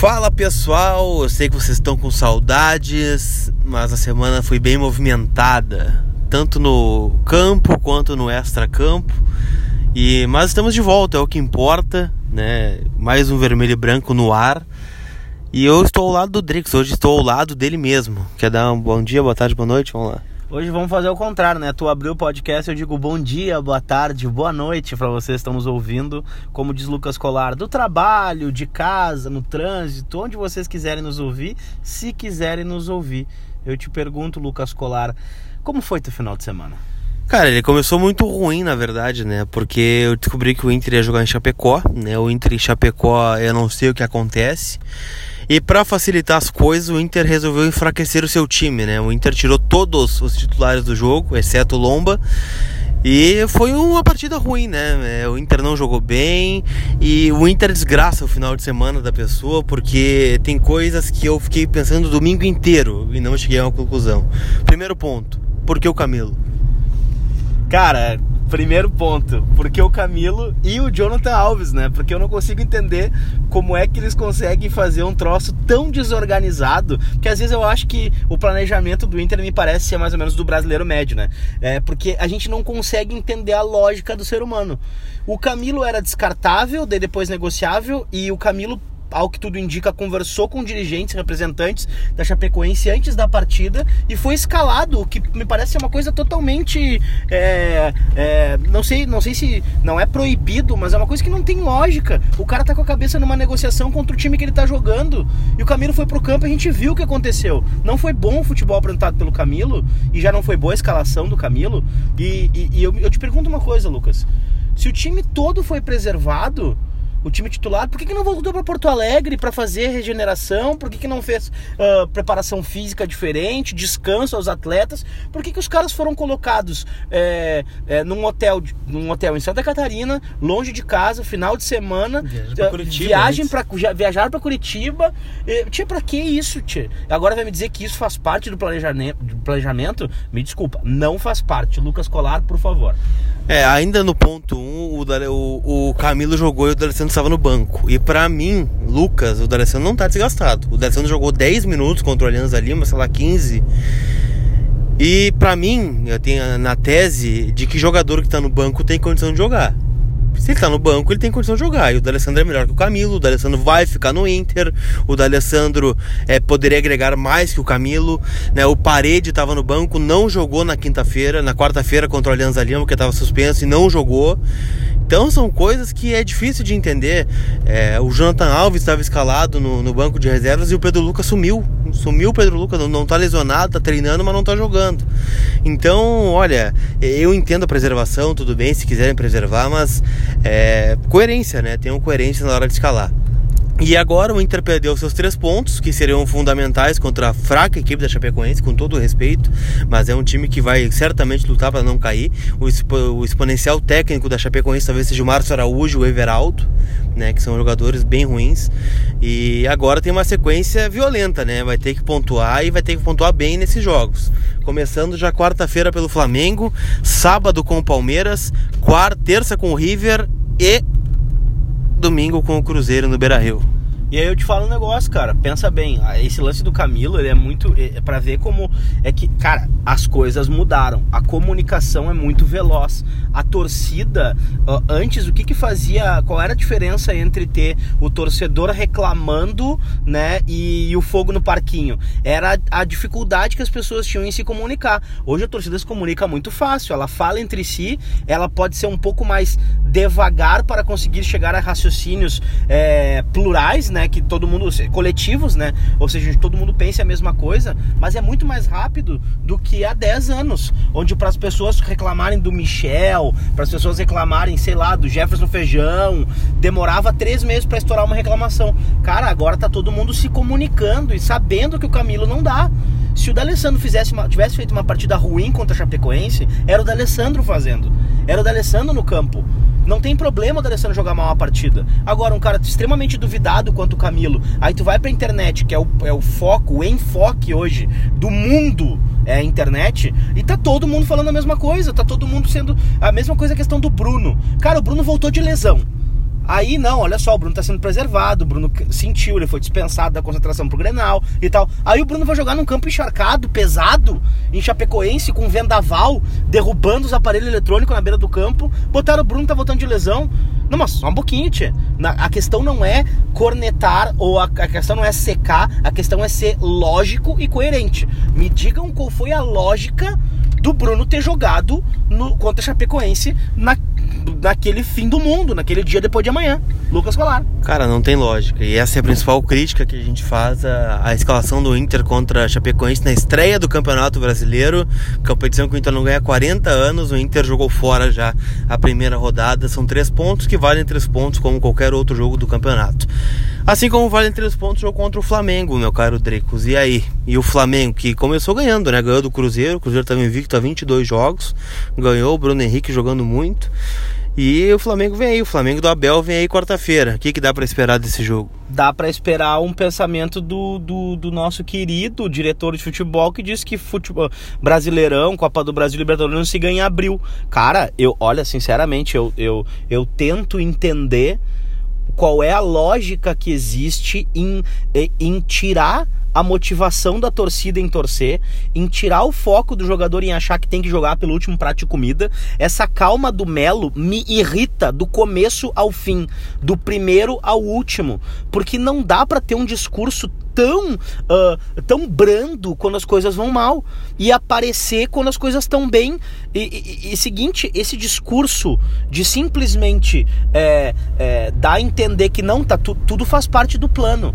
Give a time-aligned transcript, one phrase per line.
[0.00, 6.02] Fala pessoal, eu sei que vocês estão com saudades, mas a semana foi bem movimentada,
[6.30, 9.12] tanto no campo quanto no extra-campo.
[9.94, 12.80] E mas estamos de volta, é o que importa, né?
[12.96, 14.66] Mais um vermelho e branco no ar.
[15.52, 18.26] E eu estou ao lado do Drix, hoje estou ao lado dele mesmo.
[18.38, 19.92] Quer dar um bom dia, boa tarde, boa noite?
[19.92, 20.29] Vamos lá.
[20.52, 21.72] Hoje vamos fazer o contrário, né?
[21.72, 25.40] Tu abriu o podcast, eu digo bom dia, boa tarde, boa noite para vocês que
[25.42, 26.24] estão nos ouvindo.
[26.52, 31.56] Como diz Lucas Colar, do trabalho, de casa, no trânsito, onde vocês quiserem nos ouvir,
[31.84, 33.28] se quiserem nos ouvir.
[33.64, 35.14] Eu te pergunto, Lucas Colar,
[35.62, 36.74] como foi teu final de semana?
[37.28, 39.44] Cara, ele começou muito ruim, na verdade, né?
[39.44, 42.18] Porque eu descobri que o Inter ia jogar em Chapecó, né?
[42.18, 44.80] O Inter em Chapecó, eu não sei o que acontece.
[45.50, 49.00] E para facilitar as coisas, o Inter resolveu enfraquecer o seu time, né?
[49.00, 52.20] O Inter tirou todos os titulares do jogo, exceto o Lomba.
[53.04, 55.22] E foi uma partida ruim, né?
[55.22, 56.62] É, o Inter não jogou bem
[57.00, 61.40] e o Inter desgraça o final de semana da pessoa porque tem coisas que eu
[61.40, 64.28] fiquei pensando o domingo inteiro e não cheguei a uma conclusão.
[64.64, 66.38] Primeiro ponto, por que o Camilo?
[67.68, 71.88] Cara, primeiro ponto, porque o Camilo e o Jonathan Alves, né?
[71.88, 73.12] Porque eu não consigo entender
[73.48, 77.86] como é que eles conseguem fazer um troço tão desorganizado, que às vezes eu acho
[77.86, 81.30] que o planejamento do Inter me parece ser mais ou menos do brasileiro médio, né?
[81.60, 84.78] É porque a gente não consegue entender a lógica do ser humano.
[85.26, 88.80] O Camilo era descartável, daí depois negociável, e o Camilo
[89.10, 94.34] ao que tudo indica, conversou com dirigentes, representantes da Chapecoense antes da partida e foi
[94.34, 97.00] escalado, o que me parece uma coisa totalmente.
[97.30, 101.30] É, é, não, sei, não sei se não é proibido, mas é uma coisa que
[101.30, 102.20] não tem lógica.
[102.38, 105.26] O cara tá com a cabeça numa negociação contra o time que ele tá jogando
[105.58, 107.64] e o Camilo foi pro campo e a gente viu o que aconteceu.
[107.84, 111.28] Não foi bom o futebol apresentado pelo Camilo e já não foi boa a escalação
[111.28, 111.84] do Camilo.
[112.18, 114.26] E, e, e eu, eu te pergunto uma coisa, Lucas.
[114.76, 116.76] Se o time todo foi preservado,
[117.22, 120.76] o time titular, por que, que não voltou para Porto Alegre para fazer regeneração?
[120.76, 125.04] Por que, que não fez uh, preparação física diferente, descanso aos atletas?
[125.32, 129.62] Por que, que os caras foram colocados é, é, num, hotel, num hotel em Santa
[129.62, 132.22] Catarina, longe de casa, final de semana,
[132.86, 133.64] viagem para
[133.94, 135.14] viajar para Curitiba?
[135.70, 136.90] Tia, para que isso, tia?
[137.08, 140.10] Agora vai me dizer que isso faz parte do planejamento, do planejamento?
[140.32, 141.80] Me desculpa, não faz parte.
[141.80, 142.94] Lucas Colar, por favor.
[143.50, 147.36] É, ainda no ponto 1, um, o, o, Camilo jogou e o D'Alessandro estava no
[147.36, 147.90] banco.
[147.90, 150.68] E para mim, Lucas, o D'Alessandro não tá desgastado.
[150.70, 153.60] O D'Alessandro jogou 10 minutos contra o Alianza Lima, sei lá, 15.
[155.00, 159.00] E para mim, eu tenho na tese de que jogador que tá no banco tem
[159.00, 159.74] condição de jogar.
[160.38, 161.92] Se ele tá no banco, ele tem condição de jogar.
[161.92, 163.16] E o D'Alessandro é melhor que o Camilo.
[163.16, 164.72] O D'Alessandro vai ficar no Inter.
[165.06, 165.96] O D'Alessandro
[166.26, 168.20] é, poderia agregar mais que o Camilo.
[168.54, 168.64] Né?
[168.66, 172.80] O Parede estava no banco, não jogou na quinta-feira, na quarta-feira contra o Alianza Lima,
[172.80, 174.38] porque estava suspenso e não jogou.
[175.10, 177.26] Então são coisas que é difícil de entender.
[177.66, 181.26] É, o Jonathan Alves estava escalado no, no, banco de reservas e o Pedro Lucas
[181.26, 181.64] sumiu.
[181.92, 185.04] Sumiu o Pedro Lucas, não, não tá lesionado, tá treinando, mas não tá jogando.
[185.64, 186.72] Então, olha,
[187.02, 190.00] eu entendo a preservação, tudo bem, se quiserem preservar, mas
[190.44, 191.76] é, coerência, né?
[191.76, 193.12] Tenham coerência na hora de escalar.
[193.82, 198.02] E agora o Inter perdeu seus três pontos, que seriam fundamentais contra a fraca equipe
[198.02, 199.50] da Chapecoense, com todo o respeito,
[199.88, 202.30] mas é um time que vai certamente lutar para não cair.
[202.60, 206.68] O, o, exponencial técnico da Chapecoense talvez seja o Márcio Araújo e o Everaldo,
[207.16, 208.70] né, que são jogadores bem ruins.
[209.20, 211.64] E agora tem uma sequência violenta, né?
[211.64, 214.30] Vai ter que pontuar e vai ter que pontuar bem nesses jogos.
[214.62, 220.82] Começando já quarta-feira pelo Flamengo, sábado com o Palmeiras, quarta, terça com o River e
[222.00, 223.79] domingo com o Cruzeiro no Beira-Rio.
[224.12, 225.32] E aí eu te falo um negócio, cara.
[225.36, 227.72] Pensa bem, esse lance do Camilo, ele é muito.
[227.76, 228.68] É, é para ver como
[229.04, 231.04] é que, cara, as coisas mudaram.
[231.12, 233.04] A comunicação é muito veloz.
[233.32, 234.36] A torcida,
[234.88, 236.20] antes, o que que fazia.
[236.26, 241.40] Qual era a diferença entre ter o torcedor reclamando, né, e, e o fogo no
[241.40, 241.96] parquinho?
[242.24, 245.00] Era a, a dificuldade que as pessoas tinham em se comunicar.
[245.24, 246.94] Hoje a torcida se comunica muito fácil.
[246.94, 247.96] Ela fala entre si,
[248.26, 249.56] ela pode ser um pouco mais
[249.86, 253.99] devagar para conseguir chegar a raciocínios é, plurais, né?
[254.00, 254.08] Né?
[254.08, 255.72] Que todo mundo, coletivos, né?
[255.98, 259.84] Ou seja, todo mundo pense a mesma coisa, mas é muito mais rápido do que
[259.84, 264.74] há 10 anos, onde para as pessoas reclamarem do Michel, para as pessoas reclamarem, sei
[264.74, 266.26] lá, do Jefferson Feijão,
[266.58, 268.74] demorava três meses para estourar uma reclamação.
[269.02, 272.70] Cara, agora tá todo mundo se comunicando e sabendo que o Camilo não dá.
[273.14, 277.42] Se o D'Alessandro fizesse tivesse feito uma partida ruim contra a Chapecoense, era o D'Alessandro
[277.42, 277.92] fazendo.
[278.26, 279.44] Era o D'Alessandro no campo.
[279.86, 281.86] Não tem problema o D'Alessandro jogar mal uma partida.
[282.04, 285.78] Agora, um cara extremamente duvidado quanto o Camilo, aí tu vai pra internet, que é
[285.78, 290.88] o, é o foco, o enfoque hoje do mundo é a internet, e tá todo
[290.88, 293.90] mundo falando a mesma coisa, tá todo mundo sendo a mesma coisa a questão do
[293.90, 294.38] Bruno.
[294.60, 295.80] Cara, o Bruno voltou de lesão.
[296.50, 300.14] Aí não, olha só, o Bruno tá sendo preservado, o Bruno sentiu, ele foi dispensado
[300.14, 301.70] da concentração pro Grenal e tal.
[301.84, 304.20] Aí o Bruno vai jogar num campo encharcado, pesado,
[304.52, 308.68] em Chapecoense, com vendaval, derrubando os aparelhos eletrônicos na beira do campo.
[308.90, 310.28] Botaram o Bruno, tá voltando de lesão.
[310.68, 311.72] Não, mas só um pouquinho, tia.
[312.02, 316.26] A questão não é cornetar ou a, a questão não é secar, a questão é
[316.26, 318.08] ser lógico e coerente.
[318.34, 320.18] Me digam qual foi a lógica
[320.60, 323.76] do Bruno ter jogado no, contra Chapecoense na,
[324.42, 326.60] naquele fim do mundo, naquele dia depois de amanhã.
[326.90, 327.44] Lucas Colar.
[327.62, 328.64] Cara, não tem lógica.
[328.64, 332.44] E essa é a principal crítica que a gente faz à, escalação do Inter contra
[332.44, 334.86] a Chapecoense na estreia do Campeonato Brasileiro.
[335.26, 337.12] Competição que o Inter não ganha há 40 anos.
[337.12, 338.34] O Inter jogou fora já
[338.68, 339.68] a primeira rodada.
[339.68, 343.06] São três pontos que valem três pontos, como qualquer outro jogo do campeonato.
[343.70, 346.66] Assim como valem três pontos jogo contra o Flamengo, meu caro Dricos.
[346.66, 347.04] E aí?
[347.24, 349.00] E o Flamengo, que começou ganhando, né?
[349.00, 349.76] Ganhou do Cruzeiro.
[349.76, 351.54] O Cruzeiro estava invicto a 22 jogos.
[351.96, 353.70] Ganhou o Bruno Henrique jogando muito.
[354.36, 357.14] E o Flamengo vem aí, o Flamengo do Abel vem aí quarta-feira.
[357.14, 358.50] O que, que dá para esperar desse jogo?
[358.68, 363.62] Dá para esperar um pensamento do, do, do, nosso querido diretor de futebol que diz
[363.62, 364.28] que futebol
[364.60, 367.20] brasileirão, Copa do Brasil, Libertadores não se ganha em abril.
[367.48, 371.38] Cara, eu, olha, sinceramente, eu, eu, eu tento entender
[372.20, 374.62] qual é a lógica que existe em,
[375.18, 378.40] em tirar a motivação da torcida em torcer,
[378.74, 381.78] em tirar o foco do jogador em achar que tem que jogar pelo último prato
[381.78, 382.30] de comida.
[382.58, 386.26] Essa calma do Melo me irrita do começo ao fim,
[386.62, 392.74] do primeiro ao último, porque não dá para ter um discurso tão, uh, tão brando
[392.76, 393.84] quando as coisas vão mal
[394.18, 396.18] e aparecer quando as coisas estão bem.
[396.54, 398.78] E, e, e, seguinte, esse discurso
[399.08, 403.88] de simplesmente é, é, dar a entender que não, tá, tu, tudo faz parte do
[403.88, 404.34] plano.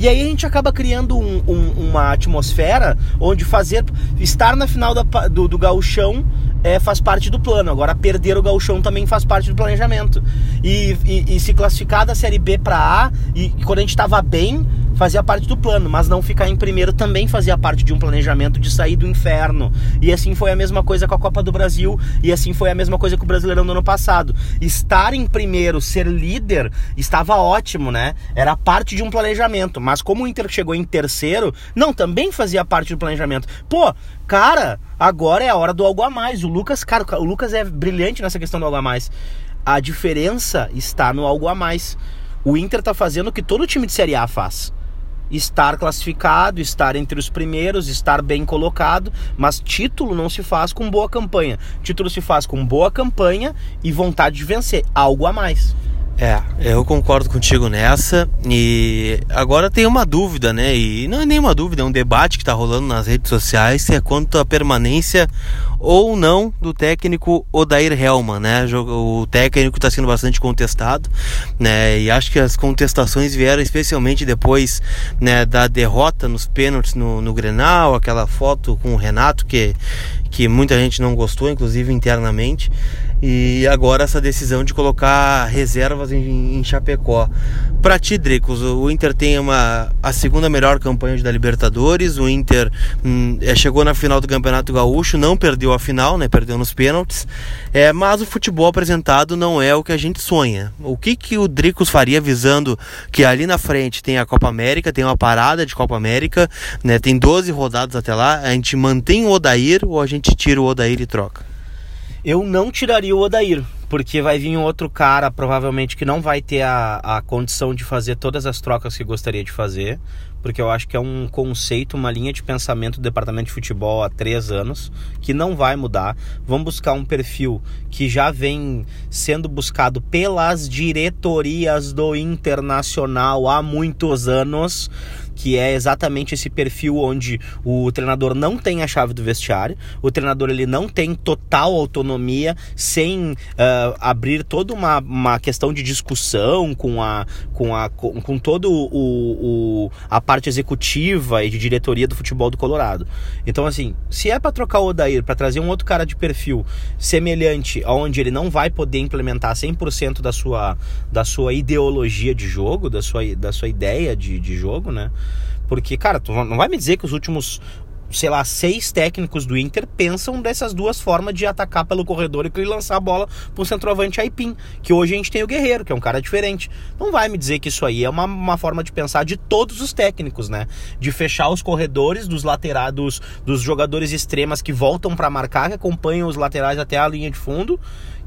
[0.00, 3.84] E aí a gente acaba criando um, um, uma atmosfera onde fazer
[4.18, 6.24] estar na final da, do, do gauchão
[6.64, 7.70] é, faz parte do plano.
[7.70, 10.22] Agora perder o gauchão também faz parte do planejamento.
[10.64, 13.90] E, e, e se classificar da série B para A e, e quando a gente
[13.90, 14.66] estava bem
[15.00, 18.60] fazia parte do plano, mas não ficar em primeiro também fazia parte de um planejamento
[18.60, 19.72] de sair do inferno.
[19.98, 22.74] E assim foi a mesma coisa com a Copa do Brasil, e assim foi a
[22.74, 24.36] mesma coisa com o Brasileirão do ano passado.
[24.60, 28.12] Estar em primeiro, ser líder, estava ótimo, né?
[28.34, 32.62] Era parte de um planejamento, mas como o Inter chegou em terceiro, não, também fazia
[32.62, 33.48] parte do planejamento.
[33.70, 33.94] Pô,
[34.26, 36.44] cara, agora é a hora do algo a mais.
[36.44, 39.10] O Lucas, cara, o Lucas é brilhante nessa questão do algo a mais.
[39.64, 41.96] A diferença está no algo a mais.
[42.44, 44.70] O Inter tá fazendo o que todo time de Série A faz
[45.30, 50.90] estar classificado, estar entre os primeiros, estar bem colocado, mas título não se faz com
[50.90, 51.58] boa campanha.
[51.82, 55.74] Título se faz com boa campanha e vontade de vencer, algo a mais.
[56.22, 58.28] É, eu concordo contigo nessa.
[58.46, 60.76] E agora tem uma dúvida, né?
[60.76, 63.94] E não é nenhuma dúvida, é um debate que está rolando nas redes sociais se
[63.94, 65.26] é quanto à permanência
[65.78, 68.66] ou não do técnico Odair Helman, né?
[68.66, 71.08] O técnico está sendo bastante contestado,
[71.58, 71.98] né?
[71.98, 74.82] E acho que as contestações vieram especialmente depois
[75.18, 79.74] né, da derrota nos pênaltis no, no Grenal, aquela foto com o Renato que,
[80.30, 82.70] que muita gente não gostou, inclusive internamente.
[83.22, 87.28] E agora essa decisão de colocar reservas em, em Chapecó.
[87.82, 92.16] Para ti, Dricos, o Inter tem uma, a segunda melhor campanha da Libertadores.
[92.16, 92.70] O Inter
[93.04, 96.28] hum, é, chegou na final do Campeonato Gaúcho, não perdeu a final, né?
[96.28, 97.26] Perdeu nos pênaltis.
[97.74, 100.72] É, mas o futebol apresentado não é o que a gente sonha.
[100.80, 102.78] O que, que o Dricos faria visando
[103.12, 106.48] que ali na frente tem a Copa América, tem uma parada de Copa América,
[106.82, 106.98] né?
[106.98, 108.40] Tem 12 rodadas até lá.
[108.40, 111.49] A gente mantém o Odair ou a gente tira o Odair e troca?
[112.22, 116.60] Eu não tiraria o Odair, porque vai vir outro cara, provavelmente, que não vai ter
[116.60, 119.98] a, a condição de fazer todas as trocas que gostaria de fazer,
[120.42, 124.02] porque eu acho que é um conceito, uma linha de pensamento do departamento de futebol
[124.02, 126.14] há três anos, que não vai mudar.
[126.46, 134.28] Vamos buscar um perfil que já vem sendo buscado pelas diretorias do Internacional há muitos
[134.28, 134.90] anos
[135.40, 140.10] que é exatamente esse perfil onde o treinador não tem a chave do vestiário, o
[140.10, 146.74] treinador ele não tem total autonomia sem uh, abrir toda uma, uma questão de discussão
[146.74, 152.06] com a com a com, com todo o, o, a parte executiva e de diretoria
[152.06, 153.06] do futebol do Colorado.
[153.46, 156.66] Então assim, se é para trocar o Odair para trazer um outro cara de perfil
[156.98, 160.76] semelhante aonde ele não vai poder implementar 100% da sua
[161.10, 165.10] da sua ideologia de jogo, da sua da sua ideia de, de jogo, né?
[165.68, 167.60] Porque, cara, tu não vai me dizer que os últimos
[168.10, 172.64] sei lá, seis técnicos do Inter pensam dessas duas formas de atacar pelo corredor e
[172.64, 175.94] lançar a bola pro centroavante Aipim, que hoje a gente tem o Guerreiro, que é
[175.94, 176.70] um cara diferente.
[176.98, 179.80] Não vai me dizer que isso aí é uma, uma forma de pensar de todos
[179.80, 180.66] os técnicos, né?
[180.98, 185.74] De fechar os corredores dos laterais, dos, dos jogadores extremas que voltam para marcar, que
[185.74, 187.78] acompanham os laterais até a linha de fundo.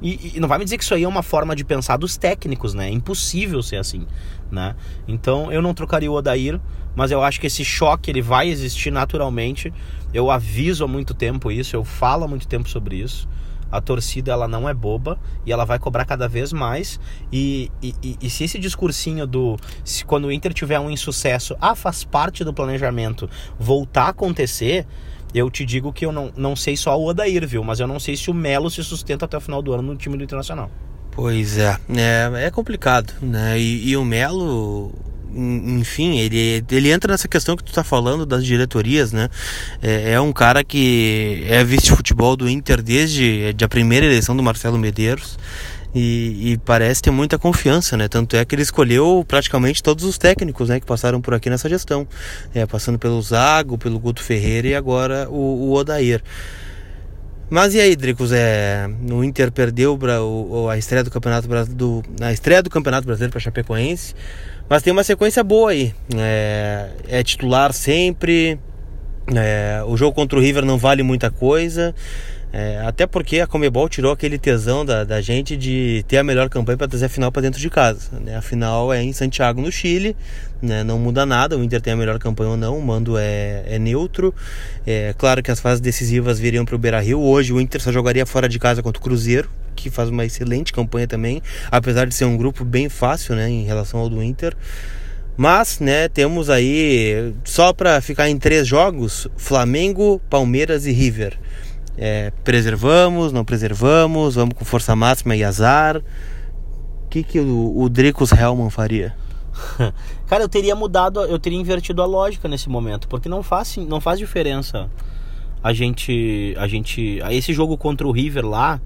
[0.01, 2.17] E, e, não vai me dizer que isso aí é uma forma de pensar dos
[2.17, 2.87] técnicos, né?
[2.87, 4.05] É impossível ser assim,
[4.53, 4.75] né?
[5.07, 6.59] Então eu não trocaria o Odair
[6.95, 9.73] mas eu acho que esse choque ele vai existir naturalmente.
[10.13, 13.27] Eu aviso há muito tempo isso, eu falo há muito tempo sobre isso.
[13.71, 16.99] A torcida ela não é boba e ela vai cobrar cada vez mais.
[17.31, 21.73] E, e, e se esse discursinho do se quando o Inter tiver um insucesso, ah,
[21.73, 24.85] faz parte do planejamento, voltar a acontecer,
[25.33, 27.63] eu te digo que eu não, não sei só o Odair, viu?
[27.63, 29.95] Mas eu não sei se o Melo se sustenta até o final do ano no
[29.95, 30.69] time do Internacional.
[31.15, 33.59] Pois é, é, é complicado, né?
[33.59, 34.91] E, e o Melo
[35.35, 39.29] enfim, ele, ele entra nessa questão que tu tá falando das diretorias, né?
[39.81, 44.77] É, é um cara que é vice-futebol do Inter desde a primeira eleição do Marcelo
[44.77, 45.37] Medeiros.
[45.95, 48.07] E, e, parece ter muita confiança, né?
[48.07, 51.69] Tanto é que ele escolheu praticamente todos os técnicos né, que passaram por aqui nessa
[51.69, 52.07] gestão.
[52.53, 56.23] É, passando pelo Zago, pelo Guto Ferreira e agora o, o Odair.
[57.53, 58.31] Mas e aí, Dricos?
[58.31, 63.31] É, o Inter perdeu o, a estreia do Campeonato do, a estreia do Campeonato Brasileiro
[63.31, 64.15] para Chapecoense.
[64.67, 65.93] Mas tem uma sequência boa aí.
[66.17, 68.57] É, é titular sempre.
[69.35, 71.93] É, o jogo contra o River não vale muita coisa.
[72.55, 76.47] É, até porque a Comebol tirou aquele tesão da, da gente de ter a melhor
[76.49, 78.11] campanha para trazer a final para dentro de casa.
[78.23, 78.35] Né?
[78.35, 80.15] A final é em Santiago, no Chile,
[80.61, 80.83] né?
[80.83, 81.57] não muda nada.
[81.57, 84.35] O Inter tem a melhor campanha ou não, o mando é, é neutro.
[84.85, 87.19] É claro que as fases decisivas viriam para o Beira Rio.
[87.19, 90.71] Hoje o Inter só jogaria fora de casa contra o Cruzeiro, que faz uma excelente
[90.71, 91.41] campanha também,
[91.71, 94.55] apesar de ser um grupo bem fácil né, em relação ao do Inter.
[95.35, 101.39] Mas, né, temos aí, só para ficar em três jogos, Flamengo, Palmeiras e River.
[101.97, 105.97] É, preservamos, não preservamos, vamos com força máxima e azar.
[105.97, 109.15] O que, que o, o Dricos Hellman faria?
[110.25, 114.01] Cara, eu teria mudado, eu teria invertido a lógica nesse momento, porque não faz, não
[114.01, 114.89] faz diferença
[115.63, 118.81] a gente, a gente, esse jogo contra o River lá,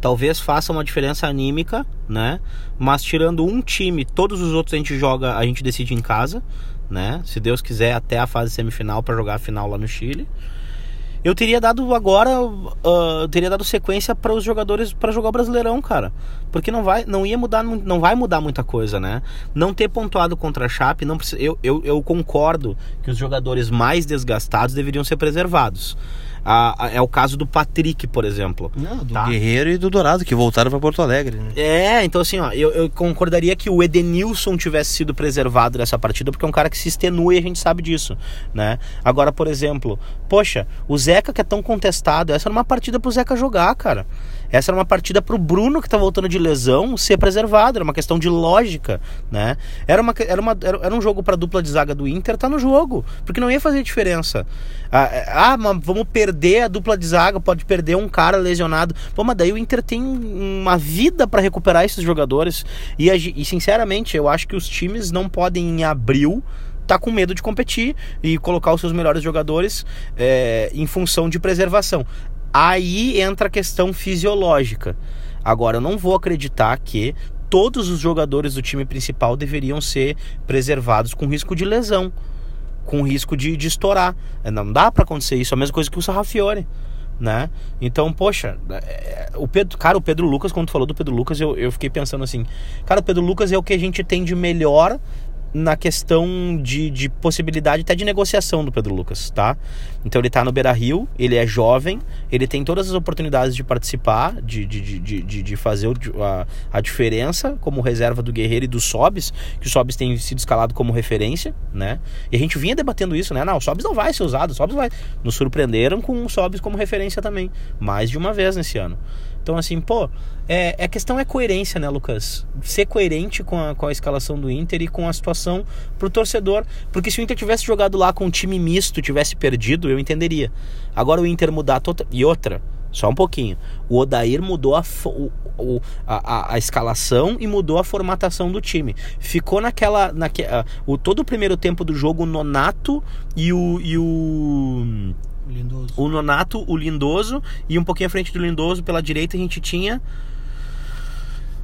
[0.00, 2.40] talvez faça uma diferença anímica, né?
[2.78, 6.42] Mas tirando um time, todos os outros a gente joga, a gente decide em casa,
[6.88, 7.20] né?
[7.24, 10.26] Se Deus quiser até a fase semifinal para jogar a final lá no Chile
[11.24, 15.80] eu teria dado agora, uh, teria dado sequência para os jogadores para jogar o Brasileirão,
[15.80, 16.12] cara,
[16.52, 19.22] porque não vai, não ia mudar, não vai mudar muita coisa, né?
[19.54, 24.04] Não ter pontuado contra a Chape, não eu, eu, eu concordo que os jogadores mais
[24.04, 25.96] desgastados deveriam ser preservados.
[26.44, 28.70] A, a, é o caso do Patrick, por exemplo.
[28.76, 29.24] Não, do tá?
[29.24, 31.38] Guerreiro e do Dourado, que voltaram para Porto Alegre.
[31.38, 31.52] Né?
[31.56, 36.30] É, então assim, ó, eu, eu, concordaria que o Edenilson tivesse sido preservado dessa partida,
[36.30, 38.16] porque é um cara que se extenua e a gente sabe disso,
[38.52, 38.78] né?
[39.04, 39.98] Agora, por exemplo,
[40.28, 44.06] poxa, o Zeca que é tão contestado, essa era uma partida pro Zeca jogar, cara.
[44.54, 47.76] Essa era uma partida pro Bruno, que tá voltando de lesão, ser preservado.
[47.78, 49.56] Era uma questão de lógica, né?
[49.84, 52.56] Era, uma, era, uma, era um jogo pra dupla de zaga do Inter, tá no
[52.56, 53.04] jogo.
[53.24, 54.46] Porque não ia fazer diferença.
[54.92, 58.94] Ah, ah mas vamos perder a dupla de zaga, pode perder um cara lesionado.
[59.12, 62.64] Pô, mas daí o Inter tem uma vida para recuperar esses jogadores.
[62.96, 66.44] E, e, sinceramente, eu acho que os times não podem em abril
[66.86, 71.38] tá com medo de competir e colocar os seus melhores jogadores é, em função de
[71.38, 72.04] preservação.
[72.56, 74.96] Aí entra a questão fisiológica.
[75.44, 77.12] Agora, eu não vou acreditar que
[77.50, 82.12] todos os jogadores do time principal deveriam ser preservados com risco de lesão,
[82.86, 84.14] com risco de, de estourar.
[84.44, 86.64] É, não dá para acontecer isso, a mesma coisa que o Sarrafiore.
[87.18, 87.50] Né?
[87.80, 91.40] Então, poxa, é, o Pedro, cara, o Pedro Lucas, quando tu falou do Pedro Lucas,
[91.40, 92.46] eu, eu fiquei pensando assim,
[92.86, 95.00] cara, o Pedro Lucas é o que a gente tem de melhor
[95.54, 99.56] na questão de, de possibilidade até de negociação do Pedro Lucas, tá?
[100.04, 103.62] Então ele tá no Beira Rio, ele é jovem, ele tem todas as oportunidades de
[103.62, 105.88] participar, de, de, de, de, fazer
[106.20, 110.38] a, a diferença como reserva do Guerreiro e do Sobis, que o Sobis tem sido
[110.38, 112.00] escalado como referência, né?
[112.32, 113.44] E a gente vinha debatendo isso, né?
[113.44, 114.90] Não, o Sobis não vai ser usado, o Sobis vai.
[115.22, 118.98] Nos surpreenderam com o Sobis como referência também, mais de uma vez nesse ano.
[119.44, 120.08] Então, assim, pô,
[120.48, 122.46] é, a questão é coerência, né, Lucas?
[122.62, 125.66] Ser coerente com a, com a escalação do Inter e com a situação
[125.98, 126.64] pro torcedor.
[126.90, 130.50] Porque se o Inter tivesse jogado lá com um time misto, tivesse perdido, eu entenderia.
[130.96, 132.06] Agora o Inter mudar toda.
[132.10, 133.58] E outra, só um pouquinho.
[133.86, 134.82] O Odair mudou a,
[135.58, 138.96] o, a, a, escalação e mudou a formatação do time.
[139.18, 140.10] Ficou naquela.
[140.10, 143.04] Naque, uh, o, todo o primeiro tempo do jogo, o Nonato
[143.36, 143.78] e o.
[143.82, 145.14] E o
[145.54, 145.94] Lindoso.
[145.96, 149.60] O Nonato, o Lindoso e um pouquinho à frente do Lindoso, pela direita, a gente
[149.60, 150.02] tinha.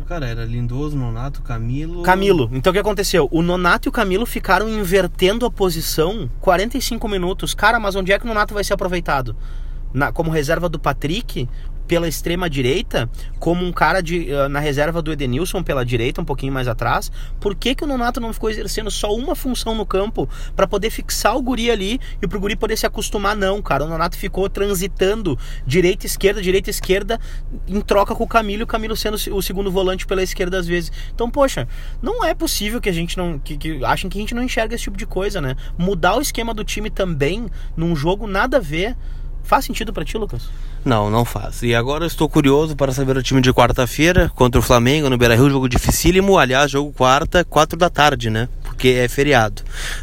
[0.06, 2.02] Cara, era Lindoso, Nonato, Camilo.
[2.02, 2.50] Camilo.
[2.52, 3.28] Então o que aconteceu?
[3.30, 7.54] O Nonato e o Camilo ficaram invertendo a posição 45 minutos.
[7.54, 9.36] Cara, mas onde é que o Nonato vai ser aproveitado?
[9.94, 11.48] Na, como reserva do Patrick,
[11.90, 16.24] pela extrema direita, como um cara de, uh, na reserva do Edenilson pela direita, um
[16.24, 17.10] pouquinho mais atrás.
[17.40, 20.90] Por que, que o Nonato não ficou exercendo só uma função no campo para poder
[20.90, 23.34] fixar o guri ali e pro guri poder se acostumar?
[23.34, 23.84] Não, cara.
[23.84, 27.18] O Nonato ficou transitando direita, esquerda, direita, esquerda,
[27.66, 30.92] em troca com o Camilo, o Camilo sendo o segundo volante pela esquerda às vezes.
[31.12, 31.66] Então, poxa,
[32.00, 33.36] não é possível que a gente não.
[33.36, 35.56] que, que achem que a gente não enxerga esse tipo de coisa, né?
[35.76, 38.96] Mudar o esquema do time também num jogo nada a ver.
[39.44, 40.48] Faz sentido para ti, Lucas?
[40.84, 41.62] Não, não faz.
[41.62, 45.18] E agora eu estou curioso para saber o time de quarta-feira contra o Flamengo no
[45.18, 46.38] Beira-Rio, jogo dificílimo.
[46.38, 48.48] Aliás, jogo quarta, quatro da tarde, né?
[48.62, 49.62] Porque é feriado.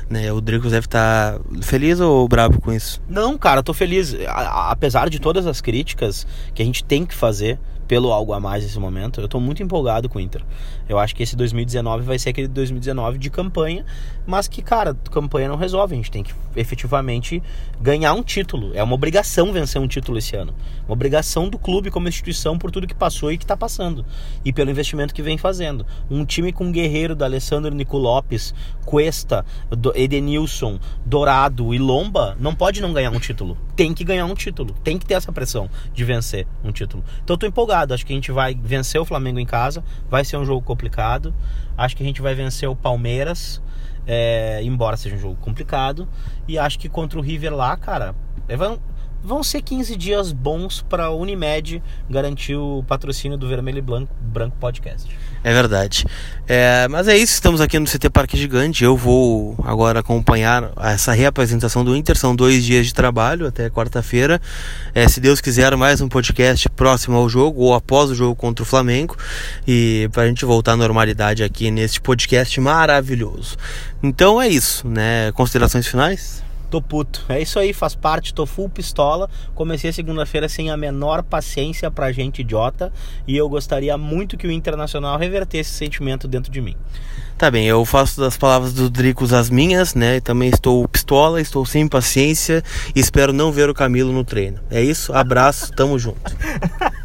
[0.10, 0.32] Né?
[0.32, 3.02] O Dricos deve estar feliz ou bravo com isso?
[3.10, 4.16] Não, cara, tô feliz.
[4.28, 8.40] A, apesar de todas as críticas que a gente tem que fazer pelo algo a
[8.40, 10.44] mais nesse momento, eu tô muito empolgado com o Inter.
[10.90, 13.86] Eu acho que esse 2019 vai ser aquele 2019 de campanha,
[14.26, 15.94] mas que, cara, campanha não resolve.
[15.94, 17.42] A gente tem que efetivamente
[17.80, 18.72] ganhar um título.
[18.74, 20.54] É uma obrigação vencer um título esse ano.
[20.86, 24.06] Uma obrigação do clube como instituição por tudo que passou e que está passando.
[24.44, 25.86] E pelo investimento que vem fazendo.
[26.10, 28.54] Um time com Guerreiro, da Alessandro Nico Lopes,
[28.86, 29.46] Cuesta,
[29.96, 33.58] Edenilson, Dourado e Lomba não pode não ganhar um título.
[33.76, 34.74] Tem que ganhar um título.
[34.84, 37.04] Tem que ter essa pressão de vencer um título.
[37.24, 37.77] Então eu tô empolgado.
[37.86, 39.84] Acho que a gente vai vencer o Flamengo em casa.
[40.10, 41.34] Vai ser um jogo complicado.
[41.78, 43.62] Acho que a gente vai vencer o Palmeiras.
[44.06, 46.08] É, embora seja um jogo complicado.
[46.48, 48.16] E acho que contra o River lá, cara,
[49.24, 54.14] vão ser 15 dias bons para a Unimed garantir o patrocínio do Vermelho e Branco,
[54.22, 55.14] Branco Podcast.
[55.44, 56.06] É verdade.
[56.48, 58.84] É, mas é isso, estamos aqui no CT Parque Gigante.
[58.84, 62.18] Eu vou agora acompanhar essa reapresentação do Inter.
[62.18, 64.42] São dois dias de trabalho até quarta-feira.
[64.96, 68.64] É, se Deus quiser, mais um podcast próximo ao jogo ou após o jogo contra
[68.64, 69.18] o Flamengo.
[69.68, 73.58] E para a gente voltar à normalidade aqui neste podcast maravilhoso.
[74.02, 75.32] Então é isso, né?
[75.34, 76.47] Considerações finais?
[76.70, 77.24] Tô puto.
[77.30, 79.30] É isso aí, faz parte, tô full pistola.
[79.56, 82.92] Comecei a segunda-feira sem a menor paciência pra gente idiota.
[83.26, 86.76] E eu gostaria muito que o Internacional revertesse esse sentimento dentro de mim.
[87.38, 90.20] Tá bem, eu faço das palavras do Dricos as minhas, né?
[90.20, 92.64] Também estou pistola, estou sem paciência
[92.96, 94.60] e espero não ver o Camilo no treino.
[94.72, 95.14] É isso?
[95.14, 96.20] Abraço, tamo junto.